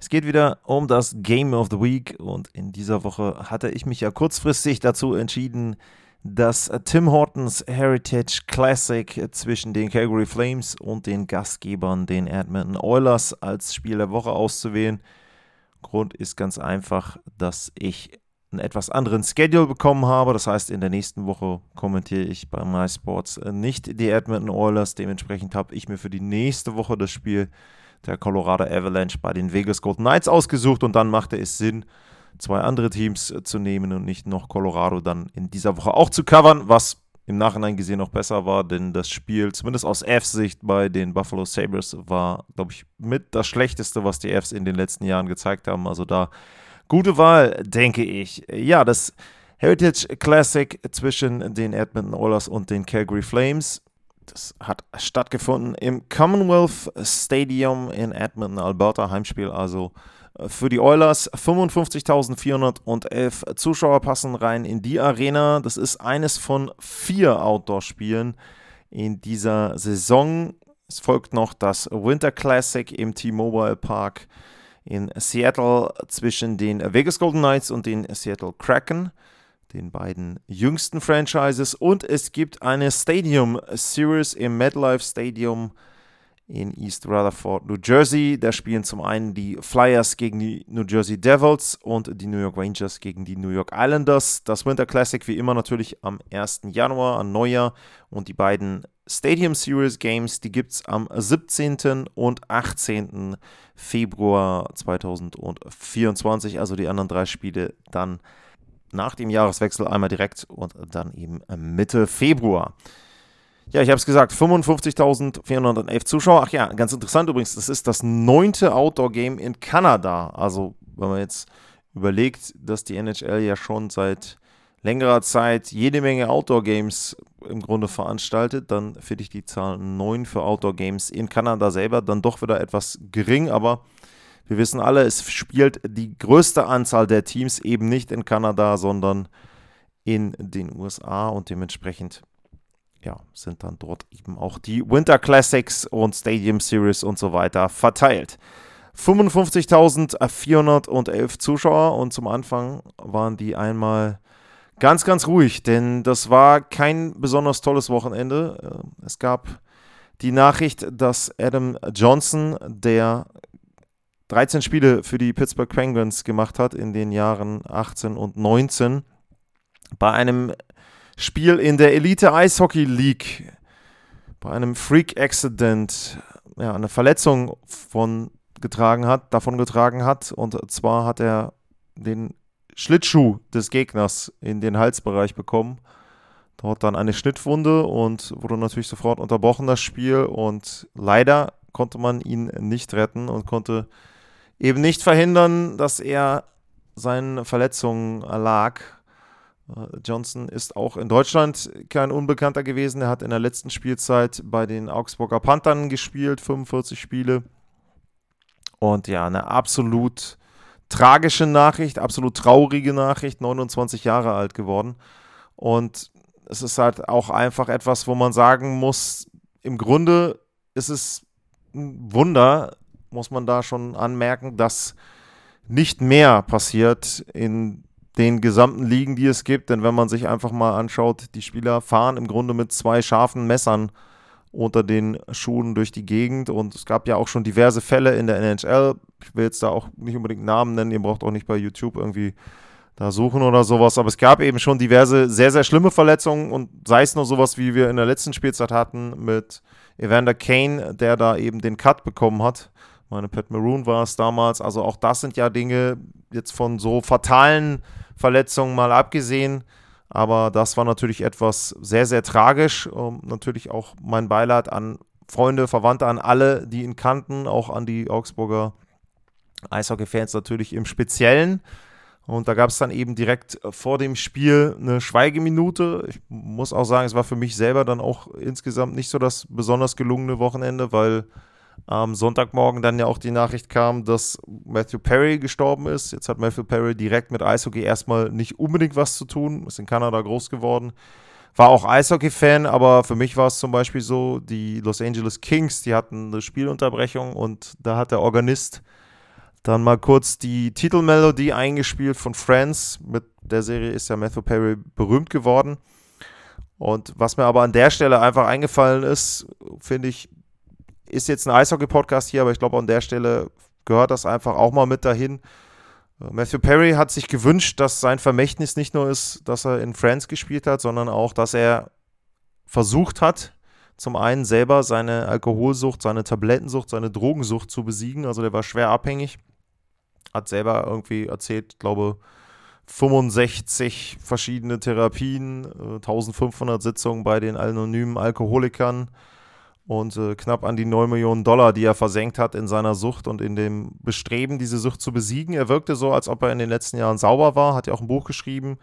[0.00, 3.84] Es geht wieder um das Game of the Week und in dieser Woche hatte ich
[3.84, 5.76] mich ja kurzfristig dazu entschieden,
[6.22, 13.34] das Tim Hortons Heritage Classic zwischen den Calgary Flames und den Gastgebern, den Edmonton Oilers,
[13.42, 15.02] als Spiel der Woche auszuwählen.
[15.82, 18.18] Grund ist ganz einfach, dass ich
[18.52, 20.32] einen etwas anderen Schedule bekommen habe.
[20.32, 24.94] Das heißt, in der nächsten Woche kommentiere ich bei MySports nicht die Edmonton Oilers.
[24.94, 27.50] Dementsprechend habe ich mir für die nächste Woche das Spiel
[28.06, 31.84] der Colorado Avalanche bei den Vegas Golden Knights ausgesucht und dann machte es Sinn,
[32.38, 36.10] zwei andere Teams äh, zu nehmen und nicht noch Colorado dann in dieser Woche auch
[36.10, 40.60] zu covern, was im Nachhinein gesehen noch besser war, denn das Spiel, zumindest aus Fs-Sicht
[40.62, 44.74] bei den Buffalo Sabres, war, glaube ich, mit das Schlechteste, was die Fs in den
[44.74, 45.86] letzten Jahren gezeigt haben.
[45.86, 46.28] Also da
[46.88, 48.44] gute Wahl, denke ich.
[48.52, 49.14] Ja, das
[49.58, 53.80] Heritage Classic zwischen den Edmonton Oilers und den Calgary Flames
[54.30, 59.92] das hat stattgefunden im Commonwealth Stadium in Edmonton, Alberta, Heimspiel also
[60.38, 61.32] äh, für die Oilers.
[61.32, 65.60] 55.411 Zuschauer passen rein in die Arena.
[65.60, 68.34] Das ist eines von vier Outdoor-Spielen
[68.90, 70.54] in dieser Saison.
[70.88, 74.26] Es folgt noch das Winter Classic im T-Mobile Park
[74.84, 79.12] in Seattle zwischen den Vegas Golden Knights und den Seattle Kraken
[79.72, 81.74] den beiden jüngsten Franchises.
[81.74, 85.72] Und es gibt eine Stadium Series im MetLife Stadium
[86.50, 88.38] in East Rutherford, New Jersey.
[88.38, 92.56] Da spielen zum einen die Flyers gegen die New Jersey Devils und die New York
[92.56, 94.42] Rangers gegen die New York Islanders.
[94.44, 96.62] Das Winter Classic wie immer natürlich am 1.
[96.72, 97.74] Januar, an Neujahr.
[98.10, 102.08] Und die beiden Stadium Series Games, die gibt es am 17.
[102.14, 103.36] und 18.
[103.74, 106.58] Februar 2024.
[106.58, 108.20] Also die anderen drei Spiele dann
[108.92, 112.74] nach dem Jahreswechsel einmal direkt und dann eben Mitte Februar.
[113.72, 116.42] Ja, ich habe es gesagt, 55.411 Zuschauer.
[116.44, 120.30] Ach ja, ganz interessant übrigens, das ist das neunte Outdoor-Game in Kanada.
[120.30, 121.48] Also, wenn man jetzt
[121.94, 124.38] überlegt, dass die NHL ja schon seit
[124.82, 127.16] längerer Zeit jede Menge Outdoor-Games
[127.48, 132.22] im Grunde veranstaltet, dann finde ich die Zahl 9 für Outdoor-Games in Kanada selber dann
[132.22, 133.82] doch wieder etwas gering, aber
[134.50, 139.28] wir wissen alle, es spielt die größte Anzahl der Teams eben nicht in Kanada, sondern
[140.02, 142.22] in den USA und dementsprechend
[143.04, 147.68] ja, sind dann dort eben auch die Winter Classics und Stadium Series und so weiter
[147.68, 148.40] verteilt.
[148.98, 154.18] 55.411 Zuschauer und zum Anfang waren die einmal
[154.80, 158.82] ganz, ganz ruhig, denn das war kein besonders tolles Wochenende.
[159.06, 159.60] Es gab
[160.22, 163.26] die Nachricht, dass Adam Johnson, der
[164.30, 169.02] 13 Spiele für die Pittsburgh Penguins gemacht hat in den Jahren 18 und 19.
[169.98, 170.52] Bei einem
[171.16, 173.52] Spiel in der Elite Eishockey League,
[174.38, 176.18] bei einem Freak Accident,
[176.56, 178.30] ja, eine Verletzung von
[178.60, 180.30] getragen hat, davon getragen hat.
[180.30, 181.52] Und zwar hat er
[181.96, 182.34] den
[182.76, 185.80] Schlittschuh des Gegners in den Halsbereich bekommen.
[186.56, 190.22] Dort dann eine Schnittwunde und wurde natürlich sofort unterbrochen, das Spiel.
[190.22, 193.88] Und leider konnte man ihn nicht retten und konnte
[194.60, 196.44] eben nicht verhindern, dass er
[196.94, 198.80] seinen Verletzungen erlag.
[199.74, 203.02] Äh, Johnson ist auch in Deutschland kein Unbekannter gewesen.
[203.02, 207.42] Er hat in der letzten Spielzeit bei den Augsburger Panthern gespielt, 45 Spiele.
[208.78, 210.38] Und ja, eine absolut
[210.88, 214.96] tragische Nachricht, absolut traurige Nachricht, 29 Jahre alt geworden.
[215.56, 216.10] Und
[216.46, 219.30] es ist halt auch einfach etwas, wo man sagen muss,
[219.62, 220.40] im Grunde
[220.74, 221.24] ist es
[221.74, 222.76] ein Wunder,
[223.10, 224.94] muss man da schon anmerken, dass
[225.68, 227.84] nicht mehr passiert in
[228.18, 229.70] den gesamten Ligen, die es gibt.
[229.70, 233.46] Denn wenn man sich einfach mal anschaut, die Spieler fahren im Grunde mit zwei scharfen
[233.46, 233.90] Messern
[234.52, 236.50] unter den Schuhen durch die Gegend.
[236.50, 238.94] Und es gab ja auch schon diverse Fälle in der NHL.
[239.22, 241.96] Ich will jetzt da auch nicht unbedingt Namen nennen, ihr braucht auch nicht bei YouTube
[241.96, 242.34] irgendwie
[242.96, 243.96] da suchen oder sowas.
[243.96, 247.58] Aber es gab eben schon diverse sehr, sehr schlimme Verletzungen und sei es nur sowas,
[247.58, 249.62] wie wir in der letzten Spielzeit hatten mit
[249.98, 252.70] Evander Kane, der da eben den Cut bekommen hat
[253.10, 254.60] meine, Pat Maroon war es damals.
[254.60, 255.98] Also auch das sind ja Dinge,
[256.32, 257.82] jetzt von so fatalen
[258.16, 259.64] Verletzungen mal abgesehen.
[260.08, 262.86] Aber das war natürlich etwas sehr, sehr tragisch.
[262.86, 264.98] Um, natürlich auch mein Beileid an
[265.28, 268.72] Freunde, Verwandte, an alle, die ihn kannten, auch an die Augsburger
[269.70, 271.62] Eishockey-Fans natürlich im Speziellen.
[272.26, 276.06] Und da gab es dann eben direkt vor dem Spiel eine Schweigeminute.
[276.08, 279.46] Ich muss auch sagen, es war für mich selber dann auch insgesamt nicht so das
[279.48, 281.24] besonders gelungene Wochenende, weil
[281.86, 286.12] am Sonntagmorgen dann ja auch die Nachricht kam, dass Matthew Perry gestorben ist.
[286.12, 289.86] Jetzt hat Matthew Perry direkt mit Eishockey erstmal nicht unbedingt was zu tun, ist in
[289.86, 290.92] Kanada groß geworden.
[291.56, 295.82] War auch Eishockey-Fan, aber für mich war es zum Beispiel so, die Los Angeles Kings,
[295.82, 298.82] die hatten eine Spielunterbrechung und da hat der Organist
[299.64, 303.00] dann mal kurz die Titelmelodie eingespielt von Friends.
[303.04, 305.76] Mit der Serie ist ja Matthew Perry berühmt geworden.
[306.78, 309.44] Und was mir aber an der Stelle einfach eingefallen ist,
[309.80, 310.30] finde ich,
[311.10, 313.50] ist jetzt ein Eishockey-Podcast hier, aber ich glaube, an der Stelle
[313.84, 315.40] gehört das einfach auch mal mit dahin.
[316.18, 320.28] Matthew Perry hat sich gewünscht, dass sein Vermächtnis nicht nur ist, dass er in Friends
[320.28, 321.90] gespielt hat, sondern auch, dass er
[322.66, 323.54] versucht hat,
[323.96, 328.26] zum einen selber seine Alkoholsucht, seine Tablettensucht, seine Drogensucht zu besiegen.
[328.26, 329.38] Also der war schwer abhängig.
[330.32, 332.18] Hat selber irgendwie erzählt, glaube
[332.86, 339.10] 65 verschiedene Therapien, 1500 äh, Sitzungen bei den anonymen Alkoholikern
[339.90, 343.26] und äh, knapp an die 9 Millionen Dollar, die er versenkt hat in seiner Sucht
[343.26, 345.52] und in dem Bestreben, diese Sucht zu besiegen.
[345.52, 348.00] Er wirkte so, als ob er in den letzten Jahren sauber war, hat ja auch
[348.00, 348.78] ein Buch geschrieben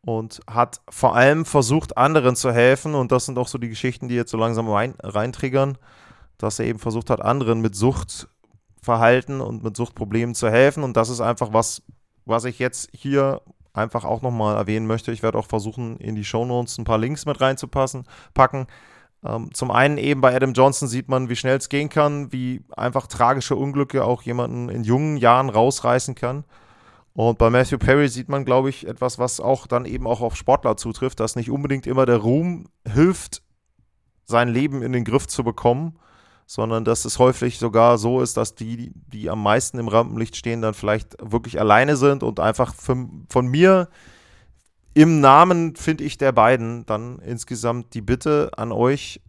[0.00, 2.94] und hat vor allem versucht, anderen zu helfen.
[2.94, 5.76] Und das sind auch so die Geschichten, die jetzt so langsam rein, reintriggern,
[6.38, 10.84] dass er eben versucht hat, anderen mit Suchtverhalten und mit Suchtproblemen zu helfen.
[10.84, 11.82] Und das ist einfach was,
[12.24, 13.42] was ich jetzt hier
[13.74, 15.12] einfach auch nochmal erwähnen möchte.
[15.12, 18.68] Ich werde auch versuchen, in die Shownotes ein paar Links mit reinzupassen, packen
[19.52, 23.06] zum einen eben bei Adam Johnson sieht man, wie schnell es gehen kann, wie einfach
[23.06, 26.44] tragische Unglücke auch jemanden in jungen Jahren rausreißen kann.
[27.12, 30.36] Und bei Matthew Perry sieht man, glaube ich, etwas, was auch dann eben auch auf
[30.36, 33.42] Sportler zutrifft, dass nicht unbedingt immer der Ruhm hilft,
[34.24, 35.98] sein Leben in den Griff zu bekommen,
[36.46, 40.62] sondern dass es häufig sogar so ist, dass die, die am meisten im Rampenlicht stehen,
[40.62, 43.88] dann vielleicht wirklich alleine sind und einfach von, von mir
[45.00, 49.22] im Namen, finde ich, der beiden dann insgesamt die Bitte an euch,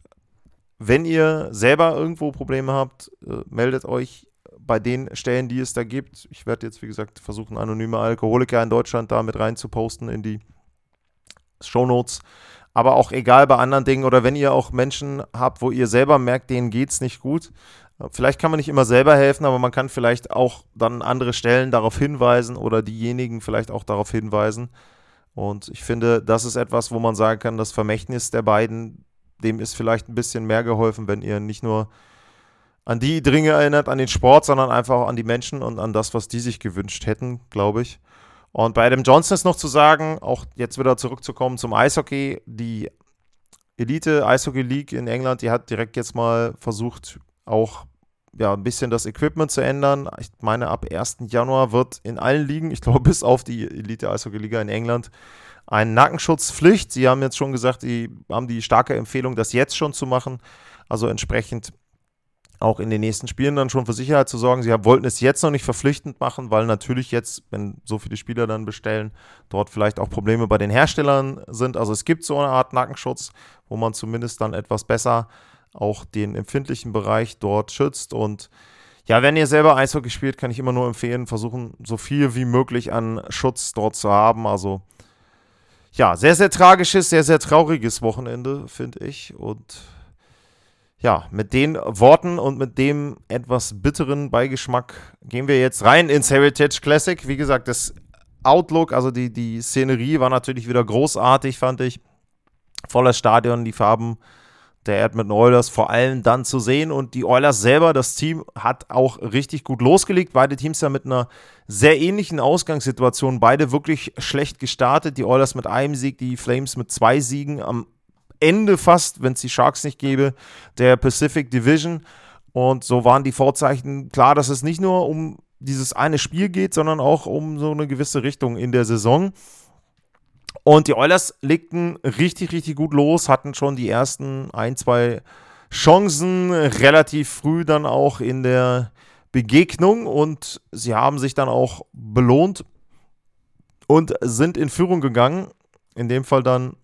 [0.79, 4.27] wenn ihr selber irgendwo Probleme habt, äh, meldet euch
[4.59, 6.27] bei den Stellen, die es da gibt.
[6.29, 10.09] Ich werde jetzt, wie gesagt, versuchen, anonyme Alkoholiker in Deutschland da mit rein zu posten
[10.09, 10.39] in die
[11.61, 12.19] Shownotes.
[12.73, 16.19] Aber auch egal bei anderen Dingen oder wenn ihr auch Menschen habt, wo ihr selber
[16.19, 17.51] merkt, denen geht es nicht gut.
[17.99, 21.31] Äh, vielleicht kann man nicht immer selber helfen, aber man kann vielleicht auch dann andere
[21.31, 24.69] Stellen darauf hinweisen oder diejenigen vielleicht auch darauf hinweisen.
[25.33, 29.05] Und ich finde, das ist etwas, wo man sagen kann, das Vermächtnis der beiden,
[29.43, 31.89] dem ist vielleicht ein bisschen mehr geholfen, wenn ihr nicht nur
[32.83, 35.93] an die Dinge erinnert, an den Sport, sondern einfach auch an die Menschen und an
[35.93, 37.99] das, was die sich gewünscht hätten, glaube ich.
[38.51, 42.89] Und bei Adam Johnson ist noch zu sagen, auch jetzt wieder zurückzukommen zum Eishockey, die
[43.77, 47.85] Elite Eishockey League in England, die hat direkt jetzt mal versucht, auch
[48.37, 50.09] ja, ein bisschen das Equipment zu ändern.
[50.19, 51.17] Ich meine, ab 1.
[51.27, 55.11] Januar wird in allen Ligen, ich glaube bis auf die Elite Eishockey Liga in England,
[55.67, 56.91] eine Nackenschutzpflicht.
[56.91, 60.39] Sie haben jetzt schon gesagt, sie haben die starke Empfehlung, das jetzt schon zu machen.
[60.89, 61.71] Also entsprechend
[62.59, 64.61] auch in den nächsten Spielen dann schon für Sicherheit zu sorgen.
[64.61, 68.45] Sie wollten es jetzt noch nicht verpflichtend machen, weil natürlich jetzt, wenn so viele Spieler
[68.45, 69.11] dann bestellen,
[69.49, 71.75] dort vielleicht auch Probleme bei den Herstellern sind.
[71.75, 73.31] Also es gibt so eine Art Nackenschutz,
[73.67, 75.27] wo man zumindest dann etwas besser
[75.73, 78.13] auch den empfindlichen Bereich dort schützt.
[78.13, 78.49] Und
[79.05, 82.45] ja, wenn ihr selber Eishockey spielt, kann ich immer nur empfehlen, versuchen, so viel wie
[82.45, 84.47] möglich an Schutz dort zu haben.
[84.47, 84.81] Also
[85.93, 89.33] ja, sehr, sehr tragisches, sehr, sehr trauriges Wochenende, finde ich.
[89.35, 89.81] Und
[90.99, 94.93] ja, mit den Worten und mit dem etwas bitteren Beigeschmack
[95.23, 97.27] gehen wir jetzt rein ins Heritage Classic.
[97.27, 97.93] Wie gesagt, das
[98.43, 101.99] Outlook, also die, die Szenerie war natürlich wieder großartig, fand ich.
[102.87, 104.17] Volles Stadion, die Farben
[104.85, 106.91] der Edmonton Oilers vor allem dann zu sehen.
[106.91, 110.33] Und die Oilers selber, das Team, hat auch richtig gut losgelegt.
[110.33, 111.27] Beide Teams ja mit einer
[111.67, 113.39] sehr ähnlichen Ausgangssituation.
[113.39, 115.17] Beide wirklich schlecht gestartet.
[115.17, 117.61] Die Oilers mit einem Sieg, die Flames mit zwei Siegen.
[117.61, 117.85] Am
[118.39, 120.33] Ende fast, wenn es die Sharks nicht gäbe,
[120.77, 122.03] der Pacific Division.
[122.53, 126.73] Und so waren die Vorzeichen klar, dass es nicht nur um dieses eine Spiel geht,
[126.73, 129.31] sondern auch um so eine gewisse Richtung in der Saison.
[130.63, 135.21] Und die Oilers legten richtig, richtig gut los, hatten schon die ersten ein, zwei
[135.71, 138.91] Chancen relativ früh dann auch in der
[139.31, 142.65] Begegnung und sie haben sich dann auch belohnt
[143.87, 145.47] und sind in Führung gegangen.
[145.95, 146.75] In dem Fall dann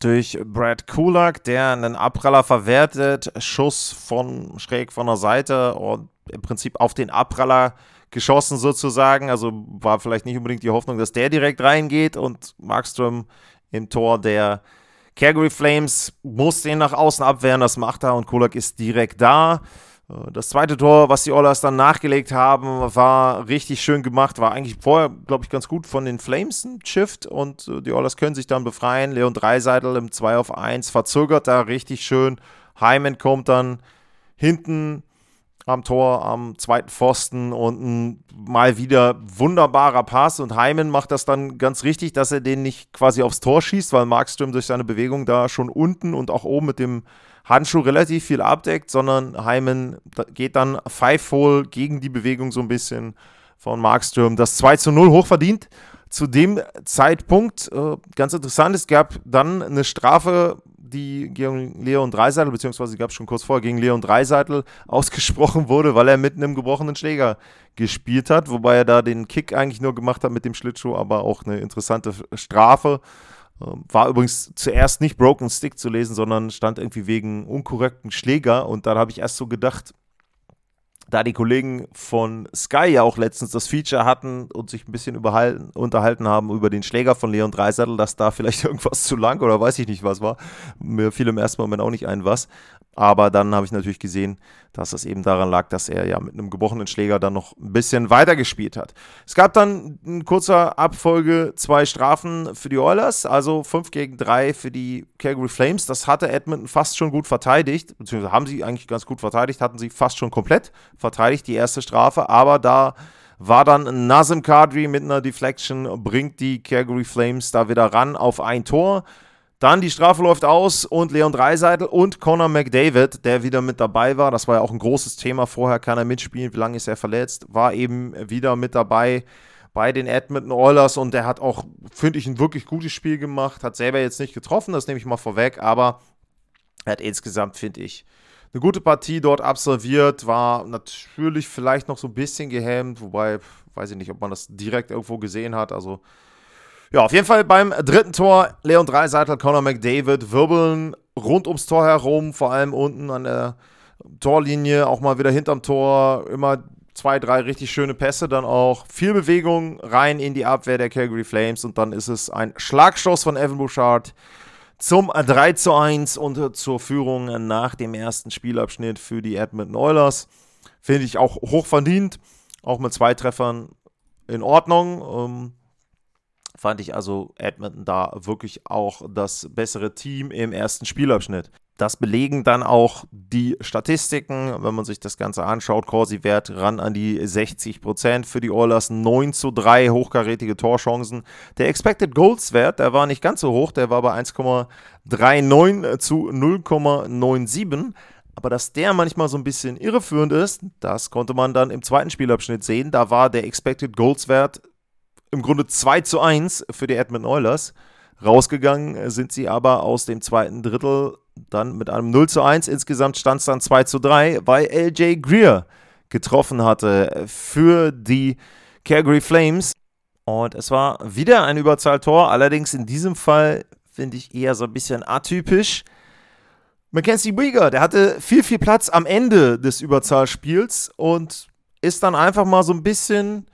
[0.00, 6.42] durch Brad Kulak, der einen Abpraller verwertet, Schuss von schräg von der Seite und im
[6.42, 7.74] Prinzip auf den Abpraller
[8.14, 9.28] geschossen sozusagen.
[9.28, 13.26] Also war vielleicht nicht unbedingt die Hoffnung, dass der direkt reingeht und Markström
[13.70, 14.62] im Tor der
[15.16, 19.60] Calgary Flames muss den nach außen abwehren, das macht er und Kulak ist direkt da.
[20.08, 24.38] Äh, das zweite Tor, was die Oilers dann nachgelegt haben, war richtig schön gemacht.
[24.38, 27.92] War eigentlich vorher, glaube ich, ganz gut von den Flames ein Shift und äh, die
[27.92, 29.12] Oilers können sich dann befreien.
[29.12, 32.40] Leon Dreiseitel im 2 auf 1 verzögert da richtig schön.
[32.76, 33.80] Hyman kommt dann
[34.36, 35.04] hinten
[35.66, 40.40] am Tor, am zweiten Pfosten und ein mal wieder wunderbarer Pass.
[40.40, 43.92] Und Hyman macht das dann ganz richtig, dass er den nicht quasi aufs Tor schießt,
[43.92, 47.02] weil Markström durch seine Bewegung da schon unten und auch oben mit dem
[47.44, 49.98] Handschuh relativ viel abdeckt, sondern Hyman
[50.32, 53.14] geht dann five-hole gegen die Bewegung so ein bisschen
[53.56, 54.36] von Markström.
[54.36, 55.68] Das 2 zu 0 hochverdient.
[56.10, 60.62] Zu dem Zeitpunkt, äh, ganz interessant, es gab dann eine Strafe
[60.94, 65.94] die gegen Leon Dreiseitel, beziehungsweise gab es schon kurz vorher gegen Leon Dreiseitel ausgesprochen wurde,
[65.94, 67.36] weil er mit einem gebrochenen Schläger
[67.76, 71.24] gespielt hat, wobei er da den Kick eigentlich nur gemacht hat mit dem Schlittschuh, aber
[71.24, 73.00] auch eine interessante Strafe.
[73.60, 78.68] Ähm, war übrigens zuerst nicht Broken Stick zu lesen, sondern stand irgendwie wegen unkorrekten Schläger
[78.68, 79.94] und dann habe ich erst so gedacht,
[81.10, 85.16] da die Kollegen von Sky ja auch letztens das Feature hatten und sich ein bisschen
[85.16, 89.60] unterhalten haben über den Schläger von Leon Dreisattel, dass da vielleicht irgendwas zu lang oder
[89.60, 90.36] weiß ich nicht was war.
[90.78, 92.48] Mir fiel im ersten Moment auch nicht ein, was.
[92.96, 94.38] Aber dann habe ich natürlich gesehen,
[94.72, 97.72] dass es eben daran lag, dass er ja mit einem gebrochenen Schläger dann noch ein
[97.72, 98.92] bisschen weiter gespielt hat.
[99.26, 104.52] Es gab dann in kurzer Abfolge zwei Strafen für die Oilers, also 5 gegen 3
[104.52, 105.86] für die Calgary Flames.
[105.86, 109.78] Das hatte Edmonton fast schon gut verteidigt, beziehungsweise haben sie eigentlich ganz gut verteidigt, hatten
[109.78, 112.94] sie fast schon komplett verteidigt, die erste Strafe, aber da
[113.38, 118.40] war dann Nazem Kadri mit einer Deflection, bringt die Calgary Flames da wieder ran auf
[118.40, 119.04] ein Tor.
[119.64, 124.18] Dann die Strafe läuft aus und Leon Dreiseitel und Conor McDavid, der wieder mit dabei
[124.18, 125.46] war, das war ja auch ein großes Thema.
[125.46, 129.24] Vorher, kann er mitspielen, wie lange ist er verletzt, war eben wieder mit dabei
[129.72, 133.64] bei den Edmonton Oilers und der hat auch, finde ich, ein wirklich gutes Spiel gemacht,
[133.64, 136.02] hat selber jetzt nicht getroffen, das nehme ich mal vorweg, aber
[136.84, 138.04] er hat insgesamt, finde ich,
[138.52, 143.38] eine gute Partie dort absolviert, war natürlich vielleicht noch so ein bisschen gehemmt, wobei,
[143.74, 146.02] weiß ich nicht, ob man das direkt irgendwo gesehen hat, also
[146.94, 151.84] ja, auf jeden Fall beim dritten Tor Leon Dreiseitel, Conor McDavid wirbeln rund ums Tor
[151.84, 153.56] herum, vor allem unten an der
[154.20, 156.62] Torlinie, auch mal wieder hinterm Tor, immer
[156.94, 158.86] zwei, drei richtig schöne Pässe dann auch.
[158.86, 163.24] Viel Bewegung rein in die Abwehr der Calgary Flames und dann ist es ein Schlagstoß
[163.24, 164.14] von Evan Bouchard
[164.78, 170.28] zum 3 zu 1 und zur Führung nach dem ersten Spielabschnitt für die Edmonton Oilers.
[170.80, 172.20] Finde ich auch hoch verdient,
[172.62, 173.70] auch mit zwei Treffern
[174.28, 175.52] in Ordnung.
[176.64, 181.50] Fand ich also Edmonton da wirklich auch das bessere Team im ersten Spielabschnitt.
[181.76, 185.84] Das belegen dann auch die Statistiken, wenn man sich das Ganze anschaut.
[185.84, 191.24] Corsi-Wert ran an die 60 Prozent für die Oilers, 9 zu 3 hochkarätige Torchancen.
[191.58, 197.92] Der Expected Goals-Wert, der war nicht ganz so hoch, der war bei 1,39 zu 0,97.
[198.36, 202.08] Aber dass der manchmal so ein bisschen irreführend ist, das konnte man dann im zweiten
[202.08, 202.90] Spielabschnitt sehen.
[202.90, 204.62] Da war der Expected Goals-Wert
[205.34, 207.74] im Grunde 2 zu 1 für die Edmonton Oilers.
[208.24, 211.18] Rausgegangen sind sie aber aus dem zweiten Drittel
[211.50, 212.68] dann mit einem 0 zu 1.
[212.68, 215.66] Insgesamt stand es dann 2 zu 3, weil LJ Greer
[216.08, 218.36] getroffen hatte für die
[218.84, 219.72] Calgary Flames.
[220.24, 224.72] Und es war wieder ein Überzahltor, allerdings in diesem Fall finde ich eher so ein
[224.72, 225.84] bisschen atypisch.
[226.92, 231.48] Mackenzie Weger, der hatte viel, viel Platz am Ende des Überzahlspiels und
[231.82, 233.46] ist dann einfach mal so ein bisschen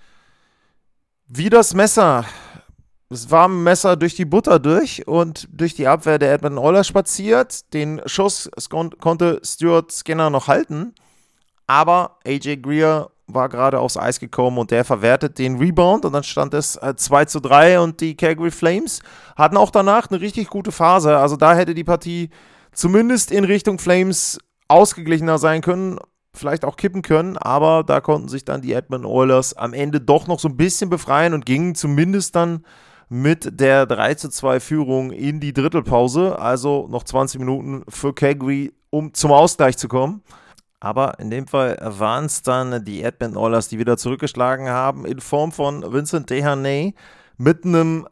[1.33, 2.25] wie das Messer.
[3.09, 6.89] Es war ein Messer durch die Butter durch und durch die Abwehr der Edmonton Oilers
[6.89, 7.73] spaziert.
[7.73, 10.93] Den Schuss kon konnte Stuart Skinner noch halten,
[11.69, 16.25] aber AJ Greer war gerade aufs Eis gekommen und der verwertet den Rebound und dann
[16.25, 19.01] stand es äh, 2 zu 3 und die Calgary Flames
[19.37, 21.17] hatten auch danach eine richtig gute Phase.
[21.17, 22.31] Also da hätte die Partie
[22.73, 25.99] zumindest in Richtung Flames ausgeglichener sein können
[26.35, 30.27] vielleicht auch kippen können, aber da konnten sich dann die Edmonton Oilers am Ende doch
[30.27, 32.65] noch so ein bisschen befreien und gingen zumindest dann
[33.09, 38.73] mit der 3 zu 2 Führung in die Drittelpause, also noch 20 Minuten für Calgary,
[38.91, 40.23] um zum Ausgleich zu kommen.
[40.79, 45.21] Aber in dem Fall waren es dann die Edmonton Oilers, die wieder zurückgeschlagen haben, in
[45.21, 46.95] Form von Vincent Dehaney
[47.37, 48.07] mit einem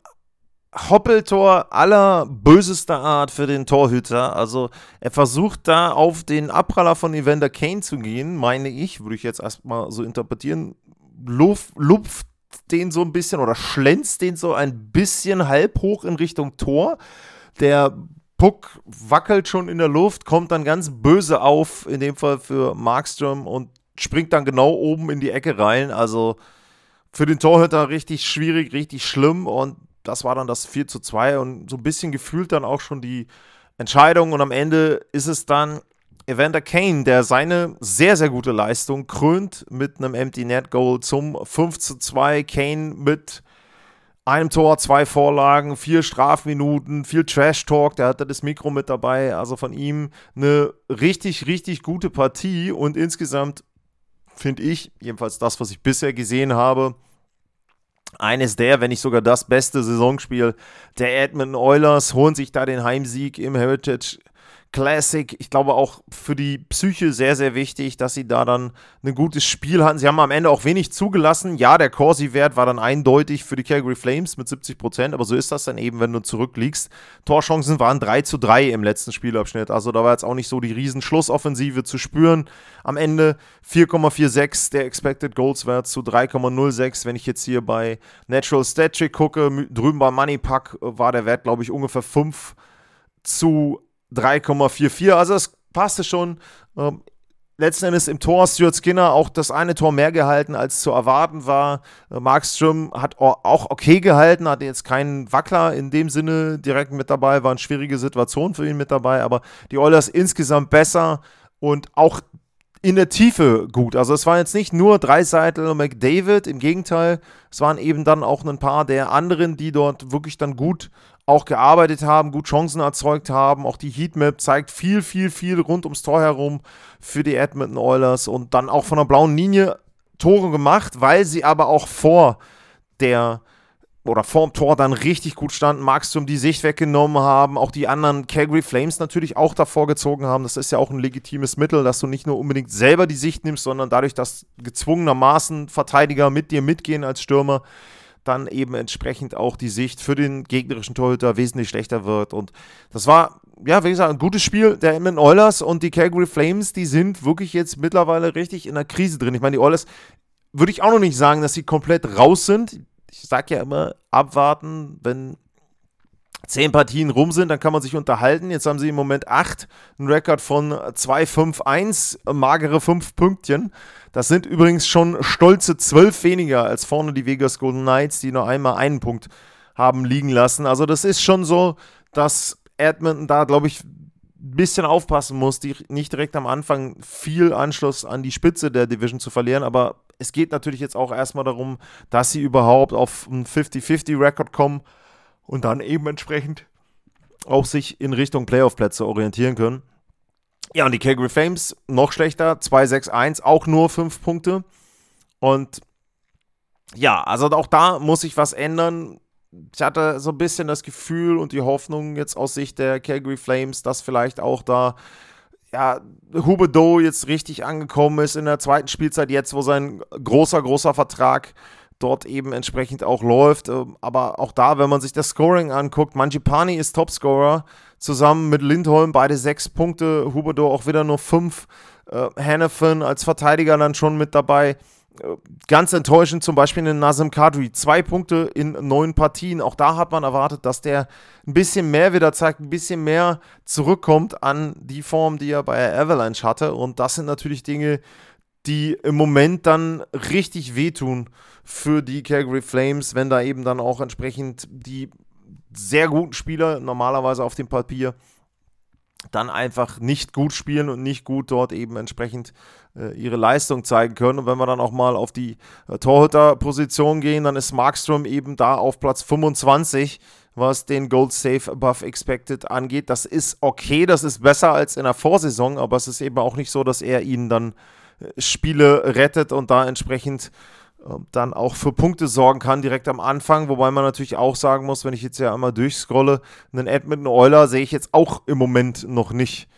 [0.75, 4.37] Hoppeltor aller bösester Art für den Torhüter.
[4.37, 4.71] Also
[5.01, 9.23] er versucht da auf den Abpraller von Evander Kane zu gehen, meine ich, würde ich
[9.23, 10.75] jetzt erstmal so interpretieren.
[11.27, 12.27] Luft, lupft
[12.71, 16.99] den so ein bisschen oder schlänzt den so ein bisschen halb hoch in Richtung Tor.
[17.61, 17.97] Der
[18.37, 22.75] Puck wackelt schon in der Luft, kommt dann ganz böse auf, in dem Fall für
[22.75, 25.91] Markström und springt dann genau oben in die Ecke rein.
[25.91, 26.37] Also
[27.13, 29.77] für den Torhüter richtig schwierig, richtig schlimm und
[30.09, 33.00] das war dann das 4 zu 2 und so ein bisschen gefühlt dann auch schon
[33.00, 33.27] die
[33.77, 34.33] Entscheidung.
[34.33, 35.81] Und am Ende ist es dann
[36.27, 41.38] Evander Kane, der seine sehr, sehr gute Leistung krönt mit einem Empty Net Goal zum
[41.43, 42.43] 5 zu 2.
[42.43, 43.43] Kane mit
[44.25, 49.35] einem Tor, zwei Vorlagen, vier Strafminuten, viel Trash-Talk, der hatte das Mikro mit dabei.
[49.35, 53.65] Also von ihm eine richtig, richtig gute Partie und insgesamt
[54.37, 56.95] finde ich, jedenfalls das, was ich bisher gesehen habe,
[58.19, 60.55] eines der, wenn nicht sogar das beste Saisonspiel
[60.99, 64.19] der Edmonton Oilers, holen sich da den Heimsieg im Heritage
[64.71, 65.35] Classic.
[65.39, 68.73] Ich glaube auch für die Psyche sehr, sehr wichtig, dass sie da dann
[69.03, 69.99] ein gutes Spiel hatten.
[69.99, 71.57] Sie haben am Ende auch wenig zugelassen.
[71.57, 75.35] Ja, der Corsi-Wert war dann eindeutig für die Calgary Flames mit 70 Prozent, aber so
[75.35, 76.91] ist das dann eben, wenn du zurückliegst.
[77.25, 79.71] Torchancen waren 3 zu 3 im letzten Spielabschnitt.
[79.71, 82.49] Also da war jetzt auch nicht so die riesen Schlussoffensive zu spüren.
[82.85, 87.07] Am Ende 4,46 der Expected Goals Wert zu 3,06.
[87.07, 91.45] Wenn ich jetzt hier bei Natural Stat gucke, drüben bei Money Pack war der Wert,
[91.45, 92.55] glaube ich, ungefähr 5
[93.23, 93.81] zu
[94.15, 95.12] 3,44.
[95.12, 96.38] Also es passte schon.
[96.77, 97.03] Ähm,
[97.59, 101.45] letzten Endes im Tor Stuart Skinner auch das eine Tor mehr gehalten, als zu erwarten
[101.45, 101.83] war.
[102.11, 107.11] Äh, Markström hat auch okay gehalten, hatte jetzt keinen Wackler in dem Sinne direkt mit
[107.11, 111.21] dabei, war eine schwierige Situation für ihn mit dabei, aber die Oilers insgesamt besser
[111.59, 112.21] und auch
[112.81, 113.97] in der Tiefe gut.
[113.97, 118.23] Also es waren jetzt nicht nur Dreiseitel und McDavid, im Gegenteil, es waren eben dann
[118.23, 120.91] auch ein paar der anderen, die dort wirklich dann gut
[121.29, 123.67] auch gearbeitet haben, gut Chancen erzeugt haben.
[123.67, 126.61] Auch die Heatmap zeigt viel, viel, viel rund ums Tor herum
[127.01, 129.79] für die Edmonton Oilers und dann auch von der blauen Linie
[130.17, 132.39] Tore gemacht, weil sie aber auch vor
[133.01, 133.43] der
[134.05, 138.27] oder vorm Tor dann richtig gut standen, Markstrom die Sicht weggenommen haben, auch die anderen
[138.27, 140.45] Calgary Flames natürlich auch davor gezogen haben.
[140.45, 143.45] Das ist ja auch ein legitimes Mittel, dass du nicht nur unbedingt selber die Sicht
[143.45, 147.63] nimmst, sondern dadurch, dass gezwungenermaßen Verteidiger mit dir mitgehen als Stürmer,
[148.29, 152.33] dann eben entsprechend auch die Sicht für den gegnerischen Torhüter wesentlich schlechter wird.
[152.33, 152.53] Und
[152.93, 156.73] das war, ja, wie gesagt, ein gutes Spiel der Edmonton Oilers und die Calgary Flames,
[156.73, 159.35] die sind wirklich jetzt mittlerweile richtig in der Krise drin.
[159.35, 159.87] Ich meine, die Oilers
[160.53, 162.81] würde ich auch noch nicht sagen, dass sie komplett raus sind.
[163.11, 165.37] Ich sage ja immer, abwarten, wenn
[166.49, 168.51] zehn Partien rum sind, dann kann man sich unterhalten.
[168.51, 173.73] Jetzt haben sie im Moment acht, einen Rekord von 2-5-1, magere fünf Pünktchen.
[174.13, 178.49] Das sind übrigens schon stolze zwölf weniger als vorne die Vegas Golden Knights, die nur
[178.49, 179.29] einmal einen Punkt
[179.75, 180.67] haben liegen lassen.
[180.67, 181.77] Also das ist schon so,
[182.13, 187.53] dass Edmonton da, glaube ich, ein bisschen aufpassen muss, die nicht direkt am Anfang viel
[187.53, 189.63] Anschluss an die Spitze der Division zu verlieren.
[189.63, 194.81] Aber es geht natürlich jetzt auch erstmal darum, dass sie überhaupt auf einen 50-50-Rekord kommen
[195.49, 196.67] und dann eben entsprechend
[197.47, 199.83] auch sich in Richtung Playoff-Plätze orientieren können.
[200.75, 204.63] Ja, und die Calgary Flames noch schlechter, 2-6-1, auch nur 5 Punkte.
[205.41, 205.81] Und
[206.95, 209.19] ja, also auch da muss sich was ändern.
[209.75, 213.39] Ich hatte so ein bisschen das Gefühl und die Hoffnung jetzt aus Sicht der Calgary
[213.39, 214.97] Flames, dass vielleicht auch da
[215.73, 216.03] ja,
[216.35, 221.55] Hubedo jetzt richtig angekommen ist in der zweiten Spielzeit, jetzt wo sein großer, großer Vertrag
[221.99, 223.69] dort eben entsprechend auch läuft.
[223.69, 227.65] Ähm, aber auch da, wenn man sich das Scoring anguckt, Manjipani ist Topscorer
[227.99, 231.67] zusammen mit Lindholm, beide sechs Punkte, Huberdo auch wieder nur fünf.
[232.11, 234.77] Äh, Hannafin als Verteidiger dann schon mit dabei.
[235.23, 237.73] Äh, ganz enttäuschend zum Beispiel in Nazem Kadri.
[237.73, 239.61] Zwei Punkte in neun Partien.
[239.61, 241.09] Auch da hat man erwartet, dass der
[241.47, 245.99] ein bisschen mehr wieder zeigt, ein bisschen mehr zurückkommt an die Form, die er bei
[245.99, 246.75] Avalanche hatte.
[246.75, 248.01] Und das sind natürlich Dinge,
[248.68, 251.31] die im Moment dann richtig wehtun
[251.64, 255.11] für die Calgary Flames, wenn da eben dann auch entsprechend die
[255.74, 258.14] sehr guten Spieler normalerweise auf dem Papier
[259.33, 262.52] dann einfach nicht gut spielen und nicht gut dort eben entsprechend
[262.96, 264.40] äh, ihre Leistung zeigen können.
[264.40, 265.57] Und wenn wir dann auch mal auf die
[265.88, 270.20] äh, Torhüterposition gehen, dann ist Markstrom eben da auf Platz 25,
[270.54, 273.11] was den Gold Safe Above Expected angeht.
[273.11, 276.57] Das ist okay, das ist besser als in der Vorsaison, aber es ist eben auch
[276.57, 277.74] nicht so, dass er ihnen dann
[278.37, 280.50] Spiele rettet und da entsprechend
[281.07, 284.87] ähm, dann auch für Punkte sorgen kann direkt am Anfang, wobei man natürlich auch sagen
[284.87, 286.40] muss, wenn ich jetzt ja einmal durchscrolle,
[286.72, 289.68] einen Edmonton Euler sehe ich jetzt auch im Moment noch nicht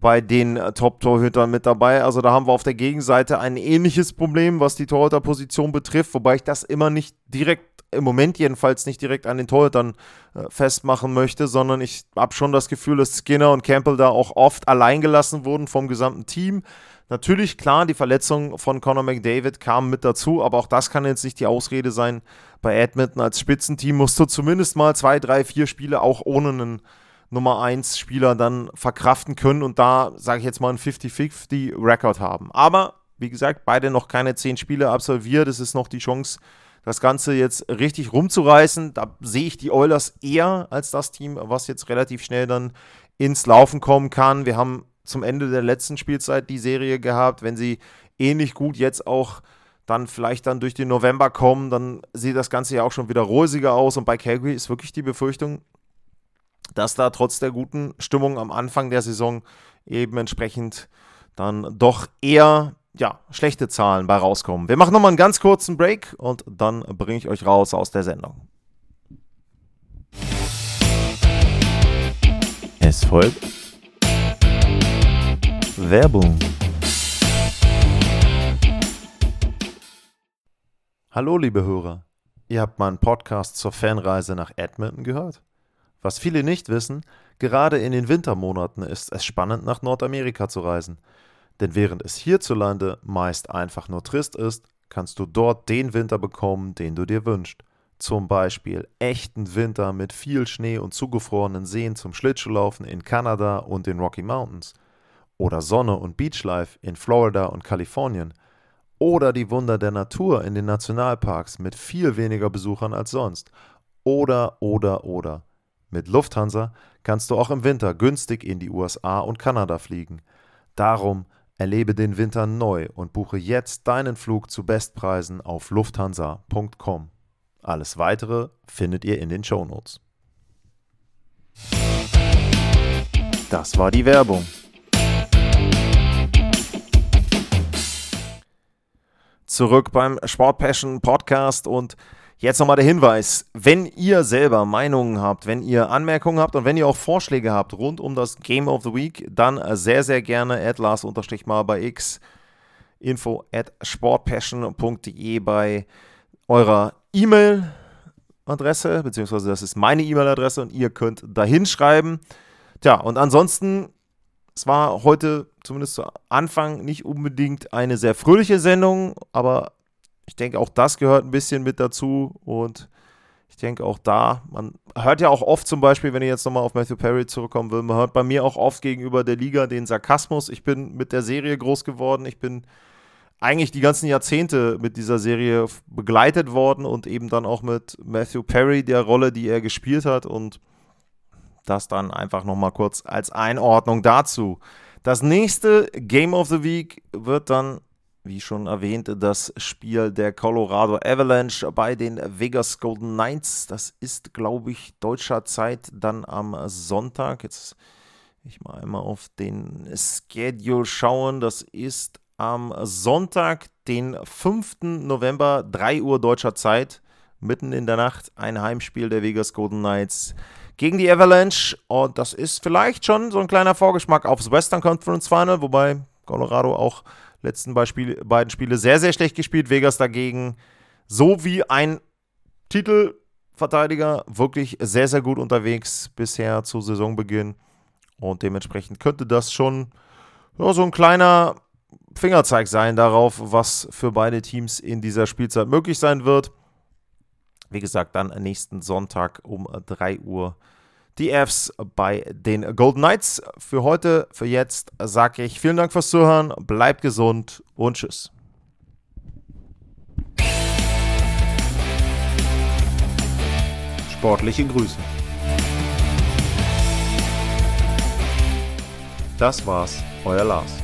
[0.00, 2.02] bei den äh, Top-Torhütern mit dabei.
[2.02, 6.36] Also da haben wir auf der Gegenseite ein ähnliches Problem, was die Torhüterposition betrifft, wobei
[6.36, 9.94] ich das immer nicht direkt, im Moment jedenfalls nicht direkt an den Torhütern
[10.34, 14.34] äh, festmachen möchte, sondern ich habe schon das Gefühl, dass Skinner und Campbell da auch
[14.36, 16.62] oft allein gelassen wurden vom gesamten Team.
[17.10, 21.22] Natürlich, klar, die Verletzung von Conor McDavid kam mit dazu, aber auch das kann jetzt
[21.22, 22.22] nicht die Ausrede sein.
[22.62, 26.82] Bei Edmonton als Spitzenteam musst du zumindest mal zwei, drei, vier Spiele auch ohne einen
[27.28, 32.50] Nummer 1 Spieler dann verkraften können und da, sage ich jetzt mal, einen 50-50-Rekord haben.
[32.52, 35.46] Aber, wie gesagt, beide noch keine zehn Spiele absolviert.
[35.46, 36.38] Es ist noch die Chance,
[36.84, 38.94] das Ganze jetzt richtig rumzureißen.
[38.94, 42.72] Da sehe ich die Oilers eher als das Team, was jetzt relativ schnell dann
[43.18, 44.46] ins Laufen kommen kann.
[44.46, 47.42] Wir haben zum Ende der letzten Spielzeit die Serie gehabt.
[47.42, 47.78] Wenn sie
[48.18, 49.42] ähnlich gut jetzt auch
[49.86, 53.20] dann vielleicht dann durch den November kommen, dann sieht das Ganze ja auch schon wieder
[53.20, 53.96] rosiger aus.
[53.96, 55.60] Und bei Calgary ist wirklich die Befürchtung,
[56.74, 59.42] dass da trotz der guten Stimmung am Anfang der Saison
[59.86, 60.88] eben entsprechend
[61.36, 64.68] dann doch eher ja, schlechte Zahlen bei rauskommen.
[64.68, 68.04] Wir machen nochmal einen ganz kurzen Break und dann bringe ich euch raus aus der
[68.04, 68.48] Sendung.
[72.78, 73.63] Es folgt
[75.76, 76.38] Werbung.
[81.10, 82.04] Hallo liebe Hörer,
[82.48, 85.42] ihr habt meinen Podcast zur Fanreise nach Edmonton gehört?
[86.02, 87.04] Was viele nicht wissen,
[87.38, 90.98] gerade in den Wintermonaten ist es spannend nach Nordamerika zu reisen–
[91.60, 96.74] denn während es hierzulande meist einfach nur trist ist, kannst du dort den Winter bekommen,
[96.74, 97.62] den du dir wünschst.
[97.98, 103.86] Zum Beispiel echten Winter mit viel Schnee und zugefrorenen Seen zum Schlittschuhlaufen in Kanada und
[103.86, 104.74] den Rocky Mountains.
[105.36, 108.34] Oder Sonne und Beachlife in Florida und Kalifornien.
[108.98, 113.50] Oder die Wunder der Natur in den Nationalparks mit viel weniger Besuchern als sonst.
[114.04, 115.42] Oder, oder, oder.
[115.90, 120.22] Mit Lufthansa kannst du auch im Winter günstig in die USA und Kanada fliegen.
[120.76, 127.10] Darum Erlebe den Winter neu und buche jetzt deinen Flug zu Bestpreisen auf lufthansa.com.
[127.62, 130.00] Alles weitere findet ihr in den Shownotes.
[133.50, 134.44] Das war die Werbung.
[139.54, 141.96] Zurück beim Sport Passion Podcast und
[142.38, 146.76] Jetzt nochmal der Hinweis, wenn ihr selber Meinungen habt, wenn ihr Anmerkungen habt und wenn
[146.76, 150.60] ihr auch Vorschläge habt rund um das Game of the Week, dann sehr, sehr gerne
[150.60, 152.18] at Lars-mal bei X,
[152.98, 155.86] info at sportpassion.de bei
[156.48, 162.18] eurer E-Mail-Adresse, beziehungsweise das ist meine E-Mail-Adresse und ihr könnt da hinschreiben.
[162.80, 163.93] Tja, und ansonsten,
[164.56, 169.72] es war heute zumindest zu Anfang nicht unbedingt eine sehr fröhliche Sendung, aber
[170.26, 172.34] ich denke, auch das gehört ein bisschen mit dazu.
[172.44, 172.88] Und
[173.48, 176.62] ich denke auch da, man hört ja auch oft zum Beispiel, wenn ich jetzt nochmal
[176.62, 179.86] auf Matthew Perry zurückkommen will, man hört bei mir auch oft gegenüber der Liga den
[179.86, 180.48] Sarkasmus.
[180.48, 182.62] Ich bin mit der Serie groß geworden, ich bin
[183.40, 188.42] eigentlich die ganzen Jahrzehnte mit dieser Serie begleitet worden und eben dann auch mit Matthew
[188.42, 190.24] Perry, der Rolle, die er gespielt hat.
[190.24, 190.60] Und
[191.64, 194.58] das dann einfach nochmal kurz als Einordnung dazu.
[195.02, 197.80] Das nächste Game of the Week wird dann
[198.26, 203.66] wie schon erwähnt, das Spiel der Colorado Avalanche bei den Vegas Golden Knights.
[203.66, 207.42] Das ist, glaube ich, deutscher Zeit dann am Sonntag.
[207.42, 207.76] Jetzt
[208.44, 211.40] ich mal einmal auf den Schedule schauen.
[211.40, 214.76] Das ist am Sonntag, den 5.
[214.82, 217.02] November, 3 Uhr deutscher Zeit,
[217.40, 220.34] mitten in der Nacht, ein Heimspiel der Vegas Golden Knights
[220.76, 221.76] gegen die Avalanche.
[221.86, 226.74] Und das ist vielleicht schon so ein kleiner Vorgeschmack aufs Western Conference Final, wobei Colorado
[226.74, 227.04] auch
[227.42, 229.70] letzten Beispiel, beiden Spiele sehr, sehr schlecht gespielt.
[229.70, 230.56] Vegas dagegen
[231.06, 232.00] so wie ein
[232.70, 237.54] Titelverteidiger wirklich sehr, sehr gut unterwegs bisher zu Saisonbeginn.
[238.18, 239.88] Und dementsprechend könnte das schon
[240.58, 241.56] ja, so ein kleiner
[242.16, 246.52] Fingerzeig sein darauf, was für beide Teams in dieser Spielzeit möglich sein wird.
[247.74, 250.54] Wie gesagt, dann nächsten Sonntag um 3 Uhr
[251.18, 253.42] die Fs bei den Golden Knights.
[253.58, 258.30] Für heute, für jetzt sage ich vielen Dank fürs Zuhören, bleibt gesund und tschüss.
[264.12, 264.96] Sportliche Grüße.
[269.36, 270.83] Das war's, euer Lars.